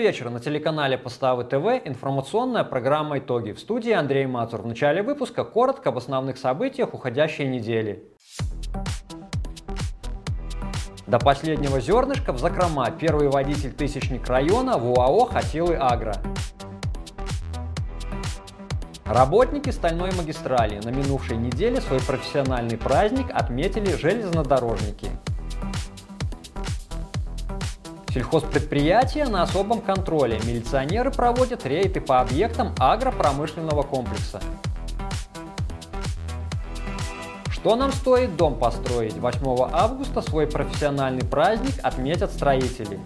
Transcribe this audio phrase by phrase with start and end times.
[0.00, 0.30] Добрый вечер.
[0.30, 3.52] На телеканале Поставы ТВ информационная программа «Итоги».
[3.52, 4.62] В студии Андрей Мацур.
[4.62, 8.08] В начале выпуска коротко об основных событиях уходящей недели.
[11.06, 16.14] До последнего зернышка в закрома первый водитель-тысячник района в УАО «Хатилы Агро».
[19.04, 25.10] Работники стальной магистрали на минувшей неделе свой профессиональный праздник отметили железнодорожники.
[28.12, 30.40] Сельхозпредприятия на особом контроле.
[30.44, 34.40] Милиционеры проводят рейды по объектам агропромышленного комплекса.
[37.52, 39.14] Что нам стоит дом построить?
[39.14, 42.98] 8 августа свой профессиональный праздник отметят строители.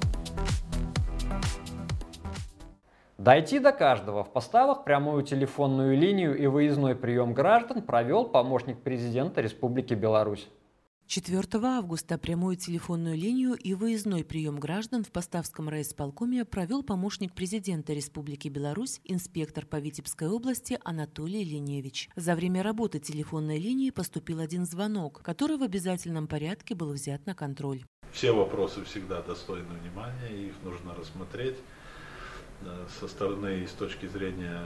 [3.19, 4.25] Дойти до каждого.
[4.25, 10.49] В поставах прямую телефонную линию и выездной прием граждан провел помощник президента Республики Беларусь.
[11.07, 17.93] 4 августа прямую телефонную линию и выездной прием граждан в Поставском райисполкоме провел помощник президента
[17.93, 22.09] Республики Беларусь, инспектор по Витебской области Анатолий Леневич.
[22.17, 27.35] За время работы телефонной линии поступил один звонок, который в обязательном порядке был взят на
[27.35, 27.85] контроль.
[28.11, 31.57] Все вопросы всегда достойны внимания, их нужно рассмотреть
[33.01, 34.63] со стороны и с точки зрения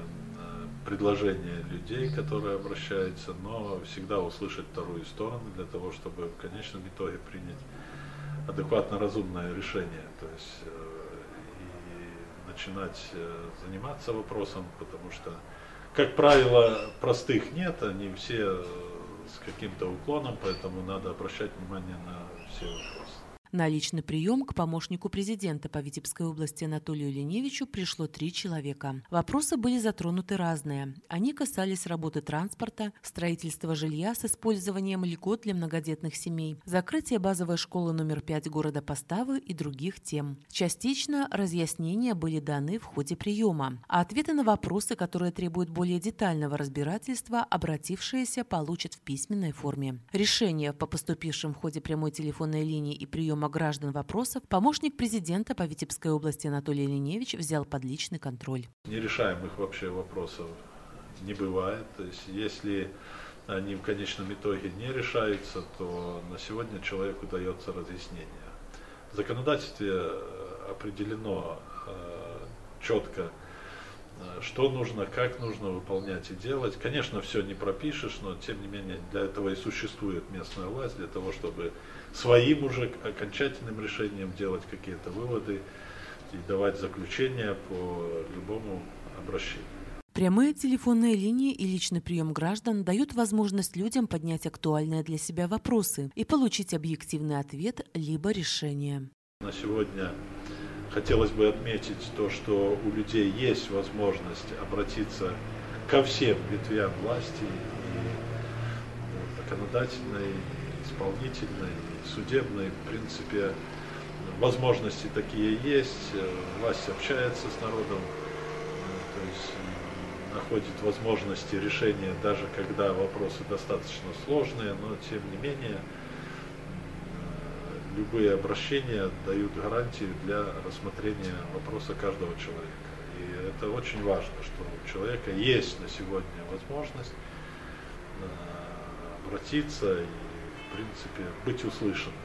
[0.88, 7.18] предложения людей, которые обращаются, но всегда услышать вторую сторону для того, чтобы в конечном итоге
[7.18, 7.58] принять
[8.48, 10.06] адекватно разумное решение.
[10.18, 10.98] То есть э,
[11.60, 15.34] и начинать э, заниматься вопросом, потому что,
[15.94, 18.64] как правило, простых нет, они все э,
[19.28, 23.17] с каким-то уклоном, поэтому надо обращать внимание на все вопросы.
[23.50, 29.02] На личный прием к помощнику президента по Витебской области Анатолию Леневичу пришло три человека.
[29.10, 30.94] Вопросы были затронуты разные.
[31.08, 37.94] Они касались работы транспорта, строительства жилья с использованием льгот для многодетных семей, закрытия базовой школы
[37.94, 40.38] номер 5 города Поставы и других тем.
[40.50, 46.58] Частично разъяснения были даны в ходе приема, а ответы на вопросы, которые требуют более детального
[46.58, 50.00] разбирательства, обратившиеся получат в письменной форме.
[50.12, 55.54] Решение по поступившим в ходе прямой телефонной линии и приема приема граждан вопросов помощник президента
[55.54, 58.66] по Витебской области Анатолий Леневич взял под личный контроль.
[58.84, 60.46] Нерешаемых вообще вопросов
[61.22, 61.84] не бывает.
[61.96, 62.90] То есть если
[63.46, 68.26] они в конечном итоге не решаются, то на сегодня человеку дается разъяснение.
[69.12, 72.46] В законодательстве э, определено э,
[72.82, 73.30] четко,
[74.40, 76.76] что нужно, как нужно выполнять и делать.
[76.76, 81.06] Конечно, все не пропишешь, но тем не менее для этого и существует местная власть, для
[81.06, 81.72] того, чтобы
[82.12, 85.60] своим уже окончательным решением делать какие-то выводы
[86.32, 88.82] и давать заключения по любому
[89.18, 89.64] обращению.
[90.14, 96.10] Прямые телефонные линии и личный прием граждан дают возможность людям поднять актуальные для себя вопросы
[96.16, 99.10] и получить объективный ответ либо решение.
[99.40, 100.12] На сегодня
[100.92, 105.30] хотелось бы отметить то, что у людей есть возможность обратиться
[105.88, 108.28] ко всем ветвям власти, и
[109.42, 111.72] законодательной, и исполнительной,
[112.14, 113.52] судебной, в принципе,
[114.40, 116.12] возможности такие есть,
[116.60, 118.00] власть общается с народом,
[119.14, 119.52] то есть
[120.34, 125.76] находит возможности решения, даже когда вопросы достаточно сложные, но тем не менее
[127.98, 132.88] любые обращения дают гарантию для рассмотрения вопроса каждого человека.
[133.18, 137.12] И это очень важно, что у человека есть на сегодня возможность
[139.26, 140.06] обратиться и
[140.68, 142.18] в принципе, быть услышанным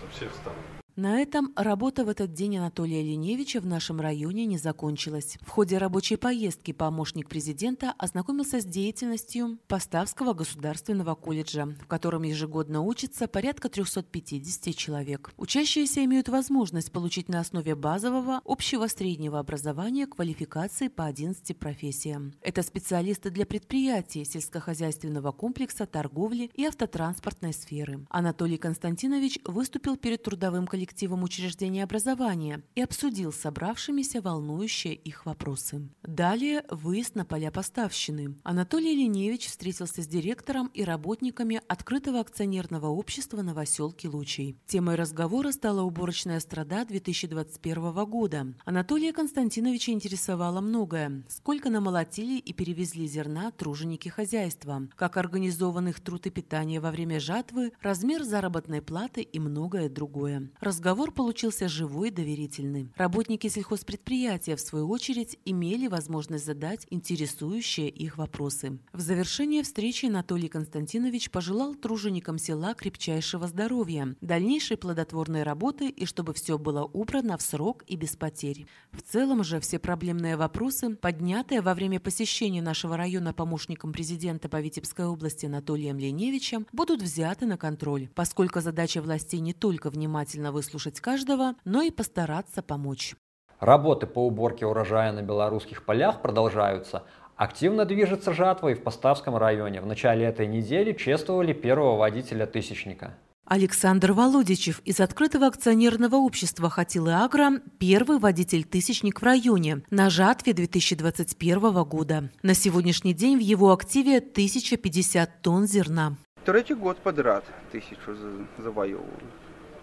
[0.00, 0.58] со всех сторон.
[0.94, 5.38] На этом работа в этот день Анатолия Леневича в нашем районе не закончилась.
[5.40, 12.82] В ходе рабочей поездки помощник президента ознакомился с деятельностью Поставского государственного колледжа, в котором ежегодно
[12.82, 15.32] учится порядка 350 человек.
[15.38, 22.34] Учащиеся имеют возможность получить на основе базового общего среднего образования квалификации по 11 профессиям.
[22.42, 28.04] Это специалисты для предприятий, сельскохозяйственного комплекса, торговли и автотранспортной сферы.
[28.10, 35.88] Анатолий Константинович выступил перед трудовым коллективом коллективом учреждения образования и обсудил собравшимися волнующие их вопросы.
[36.02, 38.34] Далее выезд на поля поставщины.
[38.42, 44.56] Анатолий Леневич встретился с директором и работниками открытого акционерного общества «Новоселки Лучей».
[44.66, 48.46] Темой разговора стала уборочная страда 2021 года.
[48.64, 51.22] Анатолия Константиновича интересовало многое.
[51.28, 57.20] Сколько намолотили и перевезли зерна труженики хозяйства, как организован их труд и питание во время
[57.20, 60.50] жатвы, размер заработной платы и многое другое.
[60.72, 62.90] Разговор получился живой и доверительный.
[62.96, 68.78] Работники сельхозпредприятия, в свою очередь, имели возможность задать интересующие их вопросы.
[68.94, 76.32] В завершение встречи Анатолий Константинович пожелал труженикам села крепчайшего здоровья, дальнейшей плодотворной работы и чтобы
[76.32, 78.64] все было убрано в срок и без потерь.
[78.92, 84.58] В целом же все проблемные вопросы, поднятые во время посещения нашего района помощником президента по
[84.58, 90.61] Витебской области Анатолием Леневичем, будут взяты на контроль, поскольку задача властей не только внимательно выслушать
[91.00, 93.14] каждого, но и постараться помочь.
[93.60, 97.04] Работы по уборке урожая на белорусских полях продолжаются.
[97.36, 99.80] Активно движется жатва и в Поставском районе.
[99.80, 103.14] В начале этой недели чествовали первого водителя «Тысячника».
[103.44, 111.84] Александр Володичев из открытого акционерного общества «Хатилы Агро»– первый водитель-тысячник в районе на жатве 2021
[111.84, 112.30] года.
[112.42, 116.16] На сегодняшний день в его активе 1050 тонн зерна.
[116.44, 118.16] Третий год подряд тысячу
[118.58, 119.10] завоевываю.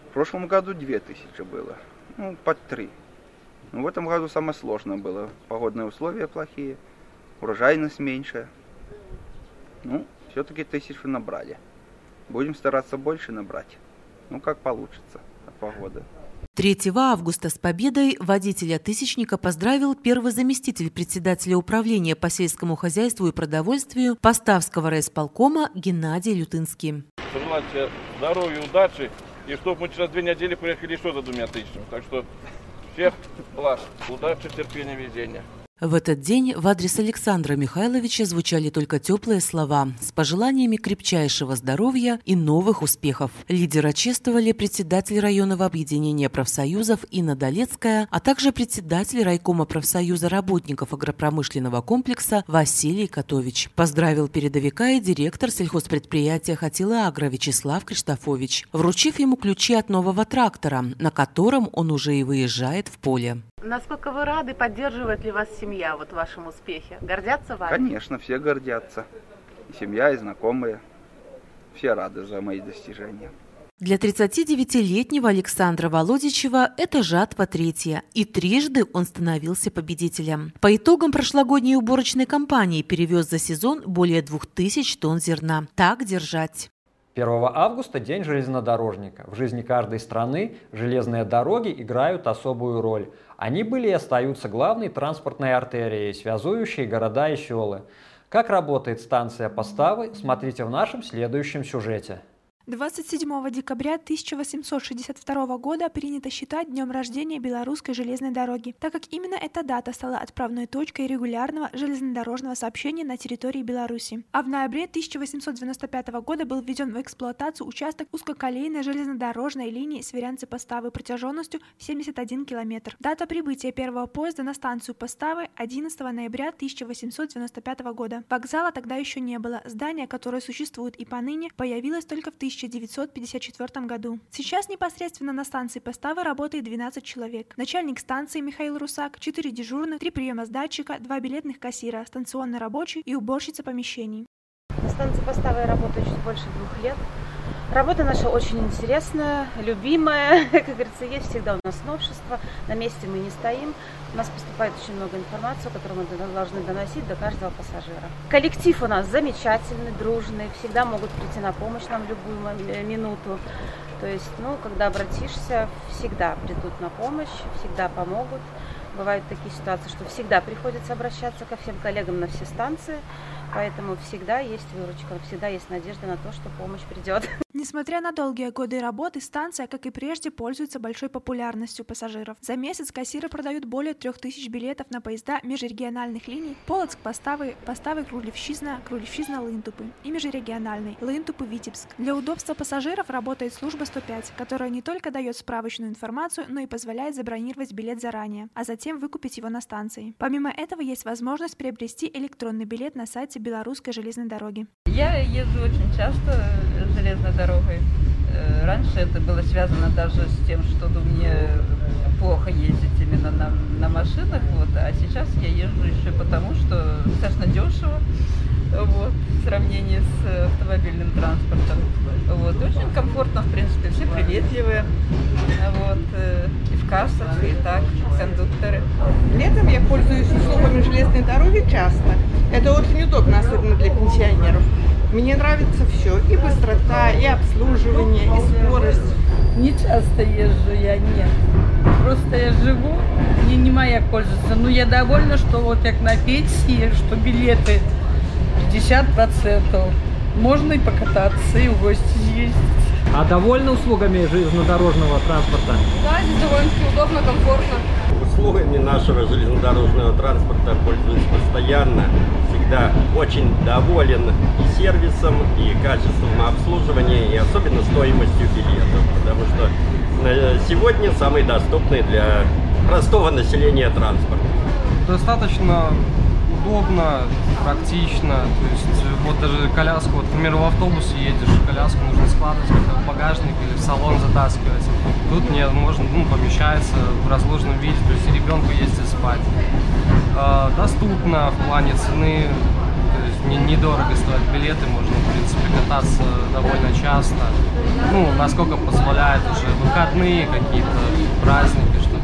[0.09, 1.77] В прошлом году две тысячи было,
[2.17, 2.89] ну, под три.
[3.71, 5.29] Но в этом году самое сложное было.
[5.47, 6.77] Погодные условия плохие,
[7.41, 8.47] урожайность меньше.
[9.83, 11.59] Ну, все-таки тысячу набрали.
[12.27, 13.77] Будем стараться больше набрать.
[14.31, 16.03] Ну, как получится от погоды.
[16.55, 23.31] 3 августа с победой водителя «Тысячника» поздравил первый заместитель председателя управления по сельскому хозяйству и
[23.31, 27.03] продовольствию Поставского райисполкома Геннадий Лютынский.
[27.31, 27.63] Пожелать
[28.17, 29.11] здоровья, удачи
[29.49, 31.83] и чтобы мы через две недели приехали еще за двумя тысячами.
[31.89, 32.23] Так что
[32.93, 33.13] всех
[33.55, 35.43] благ, удачи, терпения, везения.
[35.81, 42.19] В этот день в адрес Александра Михайловича звучали только теплые слова с пожеланиями крепчайшего здоровья
[42.25, 43.31] и новых успехов.
[43.47, 51.81] Лидера чествовали председатель районного объединения профсоюзов Инна Долецкая, а также председатель райкома профсоюза работников агропромышленного
[51.81, 53.69] комплекса Василий Котович.
[53.73, 60.83] Поздравил передовика и директор сельхозпредприятия «Хатила Агро» Вячеслав Криштофович, вручив ему ключи от нового трактора,
[60.99, 63.43] на котором он уже и выезжает в поле.
[63.69, 66.97] Насколько вы рады, поддерживает ли вас семья вот в вашем успехе?
[67.01, 67.75] Гордятся вами?
[67.75, 69.05] Конечно, все гордятся.
[69.69, 70.79] И семья, и знакомые.
[71.75, 73.29] Все рады за мои достижения.
[73.77, 80.51] Для 39-летнего Александра Володичева это жатва третья, и трижды он становился победителем.
[80.61, 85.67] По итогам прошлогодней уборочной кампании перевез за сезон более 2000 тонн зерна.
[85.75, 86.71] Так держать.
[87.21, 89.25] 1 августа– День железнодорожника.
[89.27, 93.09] В жизни каждой страны железные дороги играют особую роль.
[93.35, 97.81] Они были и остаются главной транспортной артерией, связующей города и селы.
[98.29, 102.21] Как работает станция поставы, смотрите в нашем следующем сюжете.
[102.69, 109.63] 27 декабря 1862 года принято считать днем рождения Белорусской железной дороги, так как именно эта
[109.63, 114.23] дата стала отправной точкой регулярного железнодорожного сообщения на территории Беларуси.
[114.33, 121.61] А в ноябре 1895 года был введен в эксплуатацию участок узкоколейной железнодорожной линии Сверянцы-Поставы протяженностью
[121.79, 122.95] 71 километр.
[122.99, 128.23] Дата прибытия первого поезда на станцию Поставы 11 ноября 1895 года.
[128.29, 129.63] Вокзала тогда еще не было.
[129.65, 134.19] Здание, которое существует и поныне, появилось только в 1000 1954 году.
[134.31, 137.53] Сейчас непосредственно на станции поставы работает 12 человек.
[137.57, 143.01] Начальник станции Михаил Русак, 4 дежурных, 3 приема с датчика, 2 билетных кассира, станционный рабочий
[143.01, 144.25] и уборщица помещений.
[144.81, 146.95] На станции поставы работаю чуть больше двух лет.
[147.71, 150.43] Работа наша очень интересная, любимая.
[150.51, 152.39] Как говорится, есть всегда у нас новшество.
[152.67, 153.75] На месте мы не стоим.
[154.11, 158.09] У нас поступает очень много информации, которую мы должны доносить до каждого пассажира.
[158.29, 160.49] Коллектив у нас замечательный, дружный.
[160.57, 163.37] Всегда могут прийти на помощь нам в любую минуту.
[164.01, 168.41] То есть, ну, когда обратишься, всегда придут на помощь, всегда помогут.
[168.97, 172.97] Бывают такие ситуации, что всегда приходится обращаться ко всем коллегам на все станции.
[173.53, 177.27] Поэтому всегда есть выручка, всегда есть надежда на то, что помощь придет.
[177.53, 182.37] Несмотря на долгие годы работы, станция, как и прежде, пользуется большой популярностью пассажиров.
[182.41, 188.81] За месяц кассиры продают более 3000 билетов на поезда межрегиональных линий Полоцк, Поставы, Поставы, Крулевщизна,
[188.87, 191.89] Крулевщизна, Лынтупы и межрегиональный Лынтупы, Витебск.
[191.97, 197.15] Для удобства пассажиров работает служба 105, которая не только дает справочную информацию, но и позволяет
[197.15, 200.13] забронировать билет заранее, а затем выкупить его на станции.
[200.19, 204.67] Помимо этого есть возможность приобрести электронный билет на сайте белорусской железной дороги.
[204.85, 206.45] Я езжу очень часто
[206.95, 207.79] железной дорогой.
[208.33, 211.49] Э, раньше это было связано даже с тем, что мне
[212.19, 217.47] плохо ездить именно на, на машинах, вот, а сейчас я езжу еще потому, что достаточно
[217.47, 217.99] дешево
[218.73, 221.77] вот, в сравнении с автомобильным транспортом.
[222.27, 224.83] Вот, очень комфортно, в принципе, все приветливые.
[225.79, 227.83] Вот, э, и в кассах, и так,
[228.17, 228.81] кондукторы.
[229.35, 232.13] Летом я пользуюсь услугами железной дороги часто.
[232.51, 234.61] Это очень удобно, особенно для пенсионеров.
[235.13, 236.17] Мне нравится все.
[236.31, 239.01] И быстрота, и обслуживание, и скорость.
[239.57, 241.29] Ничего часто езжу я, нет.
[242.03, 242.95] Просто я живу,
[243.45, 244.55] мне не моя пользуется.
[244.55, 247.81] Но я довольна, что вот как на пенсии, что билеты
[248.71, 249.83] 50%.
[250.35, 252.55] Можно и покататься, и в гости съездить.
[253.15, 255.73] А довольны услугами железнодорожного транспорта?
[256.03, 257.75] Да, здесь довольно-таки удобно, комфортно.
[258.39, 262.05] Услугами нашего железнодорожного транспорта пользуюсь постоянно.
[262.49, 269.01] Всегда очень доволен и сервисом, и качеством обслуживания, и особенно стоимостью билетов.
[269.19, 272.43] Потому что сегодня самый доступный для
[272.87, 274.39] простого населения транспорт.
[275.05, 275.87] Достаточно
[276.59, 277.21] удобно,
[277.63, 278.35] практично.
[278.35, 283.55] То есть вот даже коляску, вот, например, в автобусе едешь, коляску нужно складывать в багажник
[283.67, 284.83] или в салон затаскивать.
[285.29, 289.41] Тут не можно, ну, помещается в разложенном виде, то есть ребенку и спать.
[290.35, 292.47] Э, доступно в плане цены,
[293.15, 296.23] то есть не, недорого стоят билеты, можно, в принципе, кататься
[296.53, 297.35] довольно часто.
[298.11, 300.97] Ну, насколько позволяет уже выходные какие-то,
[301.43, 302.18] праздники, чтобы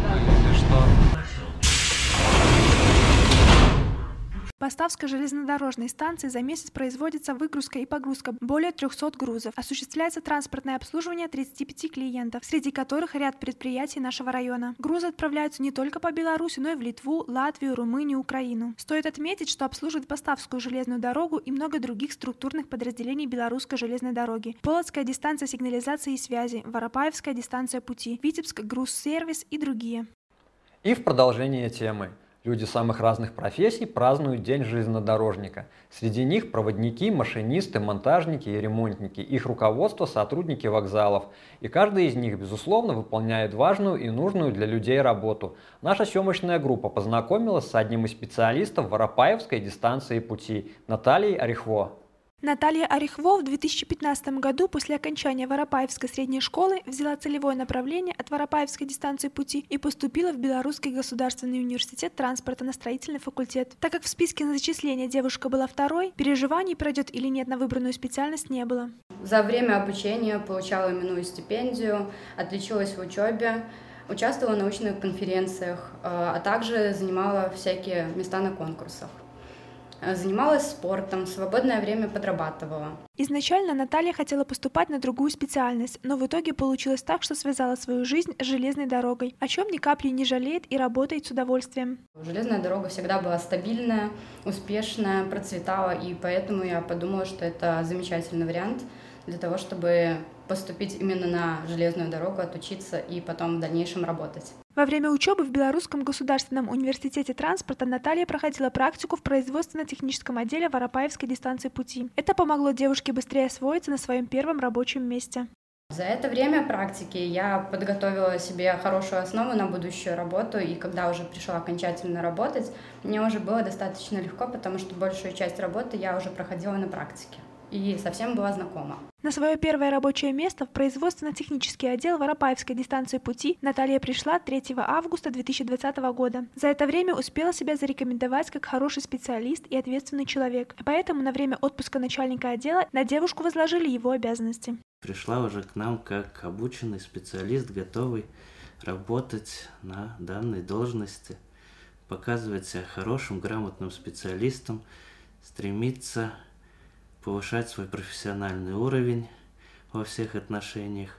[4.65, 9.53] Поставской железнодорожной станции за месяц производится выгрузка и погрузка более 300 грузов.
[9.55, 14.73] Осуществляется транспортное обслуживание 35 клиентов, среди которых ряд предприятий нашего района.
[14.79, 18.73] Грузы отправляются не только по Беларуси, но и в Литву, Латвию, Румынию, Украину.
[18.79, 24.57] Стоит отметить, что обслуживает Поставскую железную дорогу и много других структурных подразделений Белорусской железной дороги.
[24.63, 30.07] Полоцкая дистанция сигнализации и связи, Воропаевская дистанция пути, Витебск груз-сервис и другие.
[30.81, 32.15] И в продолжение темы.
[32.45, 35.65] Люди самых разных профессий празднуют День железнодорожника.
[35.89, 41.25] Среди них проводники, машинисты, монтажники и ремонтники, их руководство, сотрудники вокзалов.
[41.61, 45.57] И каждый из них, безусловно, выполняет важную и нужную для людей работу.
[45.81, 51.93] Наша съемочная группа познакомилась с одним из специалистов Воропаевской дистанции пути Натальей Орехво.
[52.45, 58.85] Наталья Орехво в 2015 году после окончания Воропаевской средней школы взяла целевое направление от Воропаевской
[58.85, 63.73] дистанции пути и поступила в Белорусский государственный университет транспорта на строительный факультет.
[63.79, 67.93] Так как в списке на зачисление девушка была второй, переживаний, пройдет или нет на выбранную
[67.93, 68.91] специальность, не было.
[69.23, 73.65] За время обучения получала именную стипендию, отличилась в учебе,
[74.07, 79.09] участвовала в научных конференциях, э, а также занимала всякие места на конкурсах.
[80.01, 82.97] Э, занималась спортом, свободное время подрабатывала.
[83.17, 88.05] Изначально Наталья хотела поступать на другую специальность, но в итоге получилось так, что связала свою
[88.05, 91.99] жизнь с железной дорогой, о чем ни капли не жалеет и работает с удовольствием.
[92.21, 94.09] Железная дорога всегда была стабильная,
[94.43, 98.83] успешная, процветала, и поэтому я подумала, что это замечательный вариант
[99.25, 104.53] для того, чтобы поступить именно на железную дорогу, отучиться и потом в дальнейшем работать.
[104.75, 111.29] Во время учебы в Белорусском государственном университете транспорта Наталья проходила практику в производственно-техническом отделе Воропаевской
[111.29, 112.09] дистанции пути.
[112.15, 115.47] Это помогло девушке быстрее освоиться на своем первом рабочем месте.
[115.91, 121.23] За это время практики я подготовила себе хорошую основу на будущую работу, и когда уже
[121.23, 122.71] пришла окончательно работать,
[123.03, 127.37] мне уже было достаточно легко, потому что большую часть работы я уже проходила на практике
[127.75, 128.99] и совсем была знакома.
[129.21, 135.31] На свое первое рабочее место в производственно-технический отдел Воропаевской дистанции пути Наталья пришла 3 августа
[135.31, 136.45] 2020 года.
[136.55, 141.57] За это время успела себя зарекомендовать как хороший специалист и ответственный человек, поэтому на время
[141.59, 144.77] отпуска начальника отдела на девушку возложили его обязанности.
[145.01, 148.25] Пришла уже к нам как обученный специалист, готовый
[148.83, 151.37] работать на данной должности,
[152.07, 154.83] показывать себя хорошим, грамотным специалистом,
[155.41, 156.33] стремиться
[157.25, 159.27] повышать свой профессиональный уровень
[159.91, 161.09] во всех отношениях,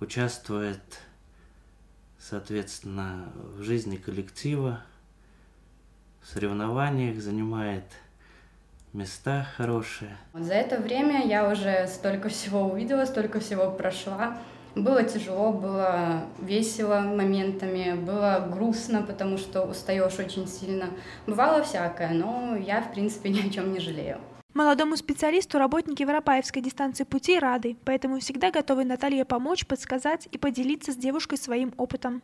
[0.00, 0.80] участвует,
[2.18, 4.80] соответственно, в жизни коллектива,
[6.22, 7.84] в соревнованиях, занимает
[8.94, 10.16] места хорошие.
[10.32, 14.38] За это время я уже столько всего увидела, столько всего прошла.
[14.74, 20.88] Было тяжело, было весело моментами, было грустно, потому что устаешь очень сильно.
[21.26, 24.18] Бывало всякое, но я, в принципе, ни о чем не жалею.
[24.54, 30.92] Молодому специалисту работники Воропаевской дистанции пути рады, поэтому всегда готовы Наталье помочь, подсказать и поделиться
[30.92, 32.22] с девушкой своим опытом.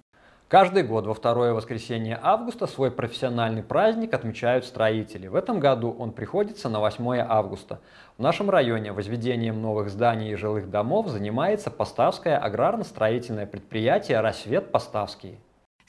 [0.49, 5.27] Каждый год во второе воскресенье августа свой профессиональный праздник отмечают строители.
[5.27, 7.81] В этом году он приходится на 8 августа.
[8.19, 15.39] В нашем районе возведением новых зданий и жилых домов занимается Поставское аграрно-строительное предприятие «Рассвет Поставский».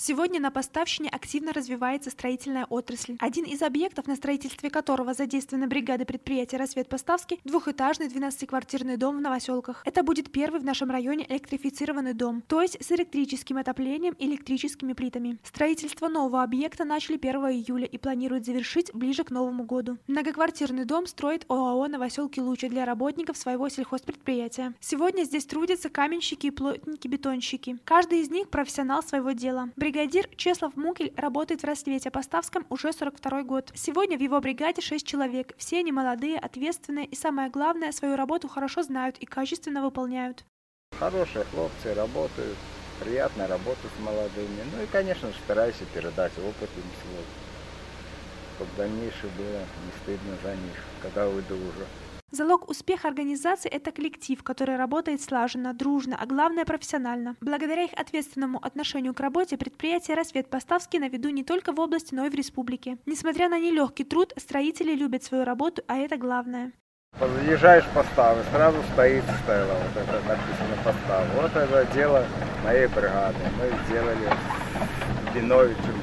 [0.02, 3.18] Сегодня на Поставщине активно развивается строительная отрасль.
[3.20, 9.22] Один из объектов, на строительстве которого задействованы бригады предприятия «Рассвет Поставский»– двухэтажный 12-квартирный дом в
[9.22, 9.82] Новоселках.
[9.86, 14.94] Это будет первый в нашем районе электрифицированный дом, то есть с электрическим отоплением и электрическими
[14.94, 15.38] плитами.
[15.44, 19.98] Строительство нового объекта начали 1 июля и планируют завершить ближе к Новому году.
[20.08, 24.74] Многоквартирный дом строит ОАО «Новоселки Лучи» для работников своего сельхозпредприятия.
[24.80, 27.80] Сегодня здесь трудятся каменщики и плотники-бетонщики.
[27.84, 29.68] Каждый из них профессионал своего дела.
[29.90, 33.72] Бригадир Чеслав Мукель работает в Рассвете Поставском уже 42 год.
[33.74, 35.56] Сегодня в его бригаде 6 человек.
[35.58, 40.46] Все они молодые, ответственные и, самое главное, свою работу хорошо знают и качественно выполняют.
[41.00, 42.56] Хорошие хлопцы работают,
[43.00, 44.62] приятно работать с молодыми.
[44.76, 47.26] Ну и, конечно, стараюсь передать опыт им свой,
[48.58, 51.88] чтобы в дальнейшем было не стыдно за них, когда уйду уже.
[52.32, 57.36] Залог успеха организации– это коллектив, который работает слаженно, дружно, а главное– профессионально.
[57.42, 62.14] Благодаря их ответственному отношению к работе предприятие «Рассвет Поставский» на виду не только в области,
[62.14, 63.00] но и в республике.
[63.08, 66.72] Несмотря на нелегкий труд, строители любят свою работу, а это главное.
[67.20, 71.26] Подъезжаешь поставы, сразу стоит стела, вот это написано постав.
[71.36, 72.24] Вот это дело
[72.64, 73.38] моей бригады.
[73.58, 76.00] Мы сделали с Биновичем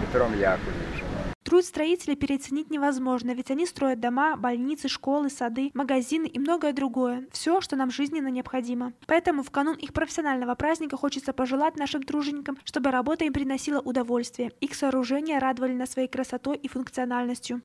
[0.00, 0.91] Петром Яковлевичем.
[1.44, 7.26] Труд строителей переоценить невозможно, ведь они строят дома, больницы, школы, сады, магазины и многое другое.
[7.32, 8.92] Все, что нам жизненно необходимо.
[9.06, 14.52] Поэтому в канун их профессионального праздника хочется пожелать нашим труженикам, чтобы работа им приносила удовольствие.
[14.60, 17.60] Их сооружения радовали нас своей красотой и функциональностью.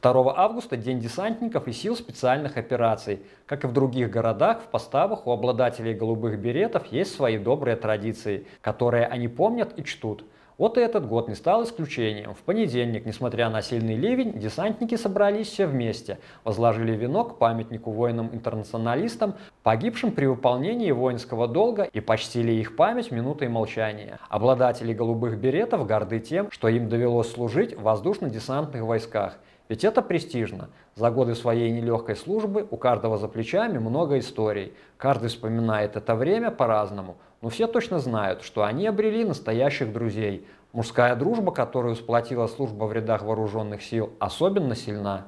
[0.00, 3.22] 2 августа– День десантников и сил специальных операций.
[3.46, 8.46] Как и в других городах, в поставах у обладателей голубых беретов есть свои добрые традиции,
[8.60, 10.24] которые они помнят и чтут–
[10.58, 12.34] вот и этот год не стал исключением.
[12.34, 20.12] В понедельник, несмотря на сильный ливень, десантники собрались все вместе, возложили венок памятнику воинам-интернационалистам, погибшим
[20.12, 24.18] при выполнении воинского долга и почтили их память минутой молчания.
[24.30, 29.36] Обладатели голубых беретов горды тем, что им довелось служить в воздушно-десантных войсках.
[29.68, 30.70] Ведь это престижно.
[30.94, 34.72] За годы своей нелегкой службы у каждого за плечами много историй.
[34.96, 37.16] Каждый вспоминает это время по-разному.
[37.46, 40.48] Но все точно знают, что они обрели настоящих друзей.
[40.72, 45.26] Мужская дружба, которую сплотила служба в рядах вооруженных сил, особенно сильна.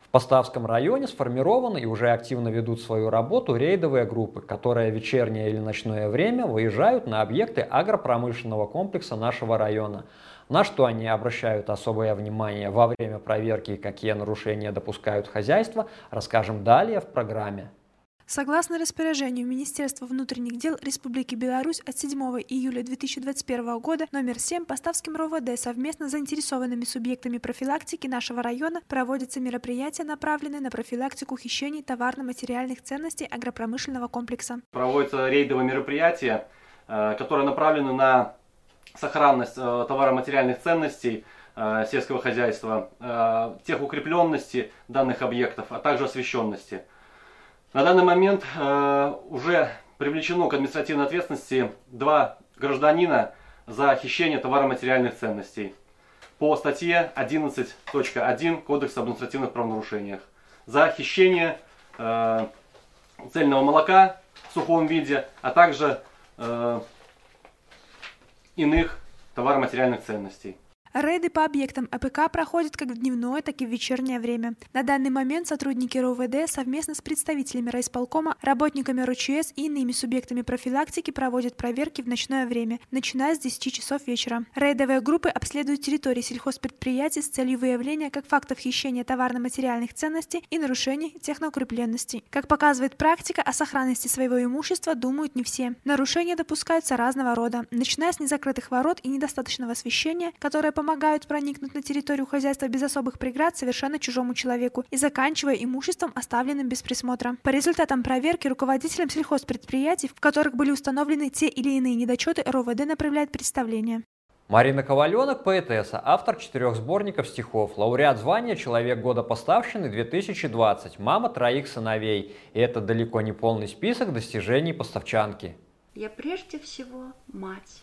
[0.00, 5.48] В Поставском районе сформированы и уже активно ведут свою работу рейдовые группы, которые в вечернее
[5.48, 10.06] или ночное время выезжают на объекты агропромышленного комплекса нашего района.
[10.48, 16.64] На что они обращают особое внимание во время проверки и какие нарушения допускают хозяйства, расскажем
[16.64, 17.70] далее в программе.
[18.32, 22.10] Согласно распоряжению Министерства внутренних дел Республики Беларусь от 7
[22.48, 29.40] июля 2021 года номер 7 Поставским РОВД совместно с заинтересованными субъектами профилактики нашего района проводятся
[29.40, 34.60] мероприятия, направленные на профилактику хищений товарно-материальных ценностей агропромышленного комплекса.
[34.70, 36.46] Проводятся рейдовые мероприятия,
[36.86, 38.36] э, которые направлены на
[38.94, 41.24] сохранность э, товаро-материальных ценностей
[41.56, 42.90] э, сельского хозяйства,
[43.66, 46.82] тех укрепленности данных объектов, а также освещенности.
[47.72, 53.32] На данный момент э, уже привлечено к административной ответственности два гражданина
[53.68, 55.76] за хищение товаро-материальных ценностей
[56.40, 60.20] по статье 11.1 Кодекса об административных правонарушениях
[60.66, 61.60] за хищение
[61.96, 62.48] э,
[63.32, 66.02] цельного молока в сухом виде, а также
[66.38, 66.80] э,
[68.56, 68.98] иных
[69.36, 70.56] товаро-материальных ценностей.
[70.92, 74.54] Рейды по объектам АПК проходят как в дневное, так и в вечернее время.
[74.72, 81.12] На данный момент сотрудники РОВД совместно с представителями райисполкома, работниками РУЧС и иными субъектами профилактики
[81.12, 84.44] проводят проверки в ночное время, начиная с 10 часов вечера.
[84.56, 91.16] Рейдовые группы обследуют территории сельхозпредприятий с целью выявления как фактов хищения товарно-материальных ценностей и нарушений
[91.22, 92.24] техноукрепленности.
[92.30, 95.76] Как показывает практика, о сохранности своего имущества думают не все.
[95.84, 101.82] Нарушения допускаются разного рода, начиная с незакрытых ворот и недостаточного освещения, которое помогают проникнуть на
[101.82, 107.36] территорию хозяйства без особых преград совершенно чужому человеку и заканчивая имуществом, оставленным без присмотра.
[107.42, 113.30] По результатам проверки руководителям сельхозпредприятий, в которых были установлены те или иные недочеты, РОВД направляет
[113.30, 114.04] представление.
[114.48, 121.68] Марина Коваленок, поэтесса, автор четырех сборников стихов, лауреат звания «Человек года поставщины 2020», мама троих
[121.68, 122.34] сыновей.
[122.54, 125.58] И это далеко не полный список достижений поставчанки.
[125.94, 127.82] Я прежде всего мать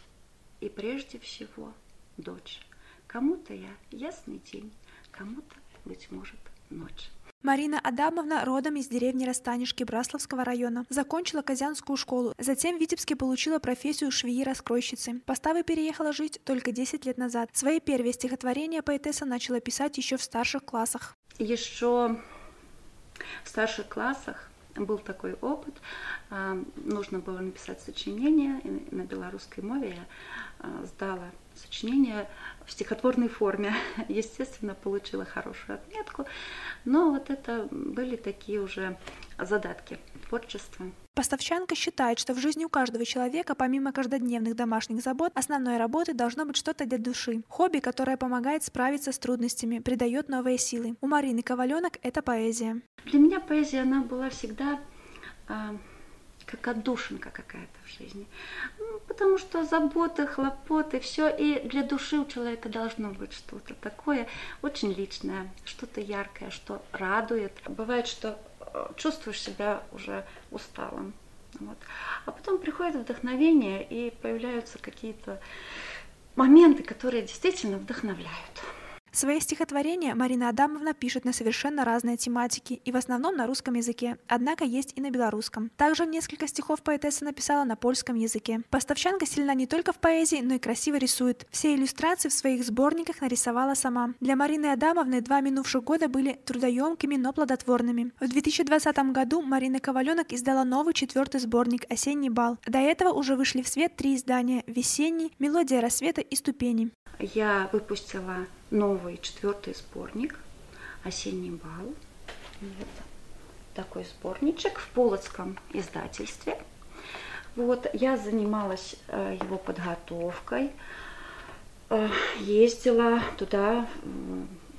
[0.62, 1.74] и прежде всего
[2.18, 2.60] дочь.
[3.08, 4.72] Кому-то я ясный день,
[5.12, 6.40] кому-то, быть может,
[6.70, 7.10] ночь.
[7.44, 10.86] Марина Адамовна родом из деревни Растанишки Брасловского района.
[10.90, 12.34] Закончила Казянскую школу.
[12.38, 15.22] Затем в Витебске получила профессию швеи-раскройщицы.
[15.26, 17.50] Поставы переехала жить только 10 лет назад.
[17.54, 21.16] Свои первые стихотворения поэтесса начала писать еще в старших классах.
[21.40, 22.18] Еще
[23.44, 25.76] в старших классах был такой опыт.
[26.30, 28.62] А, нужно было написать сочинение
[28.92, 29.96] на белорусской мове.
[29.96, 30.06] Я
[30.60, 32.30] а, сдала сочинение
[32.66, 33.74] в стихотворной форме.
[34.08, 36.26] Естественно, получила хорошую отметку.
[36.86, 38.98] Но вот это были такие уже
[39.38, 40.86] задатки творчества.
[41.16, 46.46] Поставчанка считает, что в жизни у каждого человека, помимо каждодневных домашних забот, основной работы должно
[46.46, 47.42] быть что-то для души.
[47.48, 50.96] Хобби, которое помогает справиться с трудностями, придает новые силы.
[51.02, 52.82] У Марины Коваленок это поэзия.
[53.06, 54.80] Для меня поэзия, она была всегда
[55.48, 55.76] а,
[56.48, 58.26] как отдушинка какая-то в жизни.
[58.80, 61.30] Ну, потому что заботы, хлопоты, все.
[61.30, 64.28] И для души у человека должно быть что-то такое
[64.62, 67.52] очень личное, что-то яркое, что радует.
[67.68, 68.40] Бывает, что
[68.96, 71.14] чувствуешь себя уже усталым.
[71.60, 71.78] Вот.
[72.26, 75.40] А потом приходит вдохновение, и появляются какие-то
[76.36, 78.64] моменты, которые действительно вдохновляют.
[79.12, 84.18] Свои стихотворения Марина Адамовна пишет на совершенно разные тематики и в основном на русском языке,
[84.28, 85.72] однако есть и на белорусском.
[85.78, 88.62] Также несколько стихов поэтесса написала на польском языке.
[88.70, 91.48] Поставчанка сильна не только в поэзии, но и красиво рисует.
[91.52, 94.14] Все иллюстрации в своих сборниках нарисовала сама.
[94.20, 98.12] Для Марины Адамовны два минувших года были трудоемкими, но плодотворными.
[98.20, 102.58] В 2020 году Марина Коваленок издала новый четвертый сборник «Осенний бал».
[102.66, 106.92] До этого уже вышли в свет три издания «Весенний», «Мелодия рассвета» и «Ступени».
[107.20, 110.40] Я выпустила новый четвертый сборник
[111.04, 111.94] «Осенний бал».
[112.62, 112.88] Вот
[113.74, 116.58] такой сборничек в Полоцком издательстве.
[117.56, 120.72] Вот, я занималась э, его подготовкой,
[121.90, 123.88] э, ездила туда,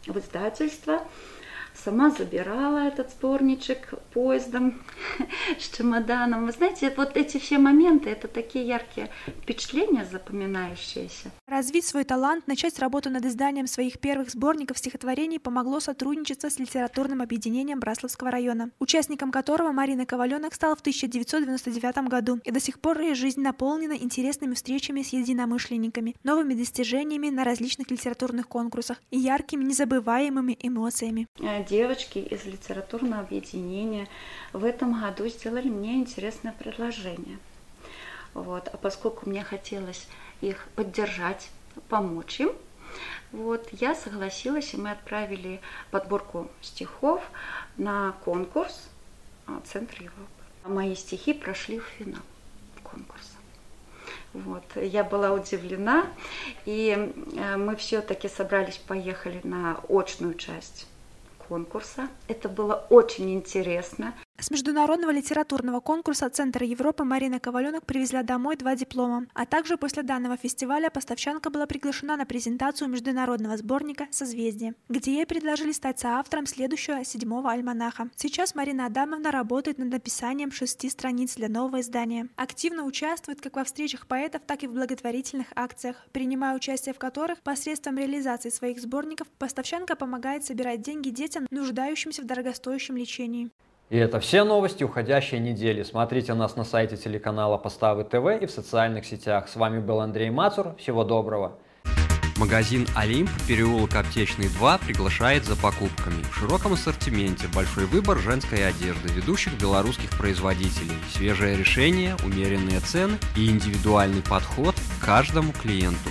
[0.07, 1.07] в издательство,
[1.85, 4.81] сама забирала этот сборничек поездом
[5.59, 6.47] с чемоданом.
[6.47, 9.11] Вы знаете, вот эти все моменты, это такие яркие
[9.43, 11.31] впечатления, запоминающиеся.
[11.47, 17.23] Развить свой талант, начать работу над изданием своих первых сборников стихотворений помогло сотрудничество с литературным
[17.23, 23.01] объединением Брасловского района, участником которого Марина Коваленок стала в 1999 году, и до сих пор
[23.01, 29.65] ее жизнь наполнена интересными встречами с единомышленниками, новыми достижениями на различных литературных конкурсах и яркими
[29.65, 31.29] незабываемыми эмоциями.
[31.69, 34.09] Девочки из литературного объединения
[34.55, 37.39] в этом году сделали мне интересное предложение.
[38.33, 38.69] Вот.
[38.69, 40.09] А поскольку мне хотелось
[40.41, 41.51] их поддержать,
[41.91, 42.53] помочь им,
[43.33, 47.23] вот, я согласилась, и мы отправили подборку стихов
[47.77, 48.89] на конкурс
[49.47, 50.25] а, Центр Европы.
[50.65, 52.23] Мои стихи прошли в финал
[52.83, 53.37] конкурса.
[54.33, 54.65] Вот.
[54.75, 56.07] Я была удивлена,
[56.65, 60.87] и э, мы все-таки собрались, поехали на очную часть
[61.49, 62.09] конкурса.
[62.29, 64.15] Это было очень интересно.
[64.41, 70.05] С международного литературного конкурса Центра Европы Марина Коваленок привезла домой два диплома, а также после
[70.05, 76.47] данного фестиваля поставщанка была приглашена на презентацию международного сборника «Созвездие», где ей предложили стать соавтором
[76.47, 78.11] следующего седьмого альманаха.
[78.15, 82.29] Сейчас Марина Адамовна работает над написанием шести страниц для нового издания.
[82.37, 87.41] Активно участвует как во встречах поэтов, так и в благотворительных акциях, принимая участие в которых
[87.41, 93.51] посредством реализации своих сборников поставщанка помогает собирать деньги детям, нуждающимся в дорогостоящем лечении.
[93.91, 95.83] И это все новости уходящей недели.
[95.83, 99.49] Смотрите нас на сайте телеканала Поставы ТВ и в социальных сетях.
[99.49, 100.75] С вами был Андрей Мацур.
[100.77, 101.57] Всего доброго.
[102.37, 106.23] Магазин «Олимп», переулок Аптечный 2 приглашает за покупками.
[106.31, 113.51] В широком ассортименте большой выбор женской одежды ведущих белорусских производителей, свежее решение, умеренные цены и
[113.51, 116.11] индивидуальный подход к каждому клиенту.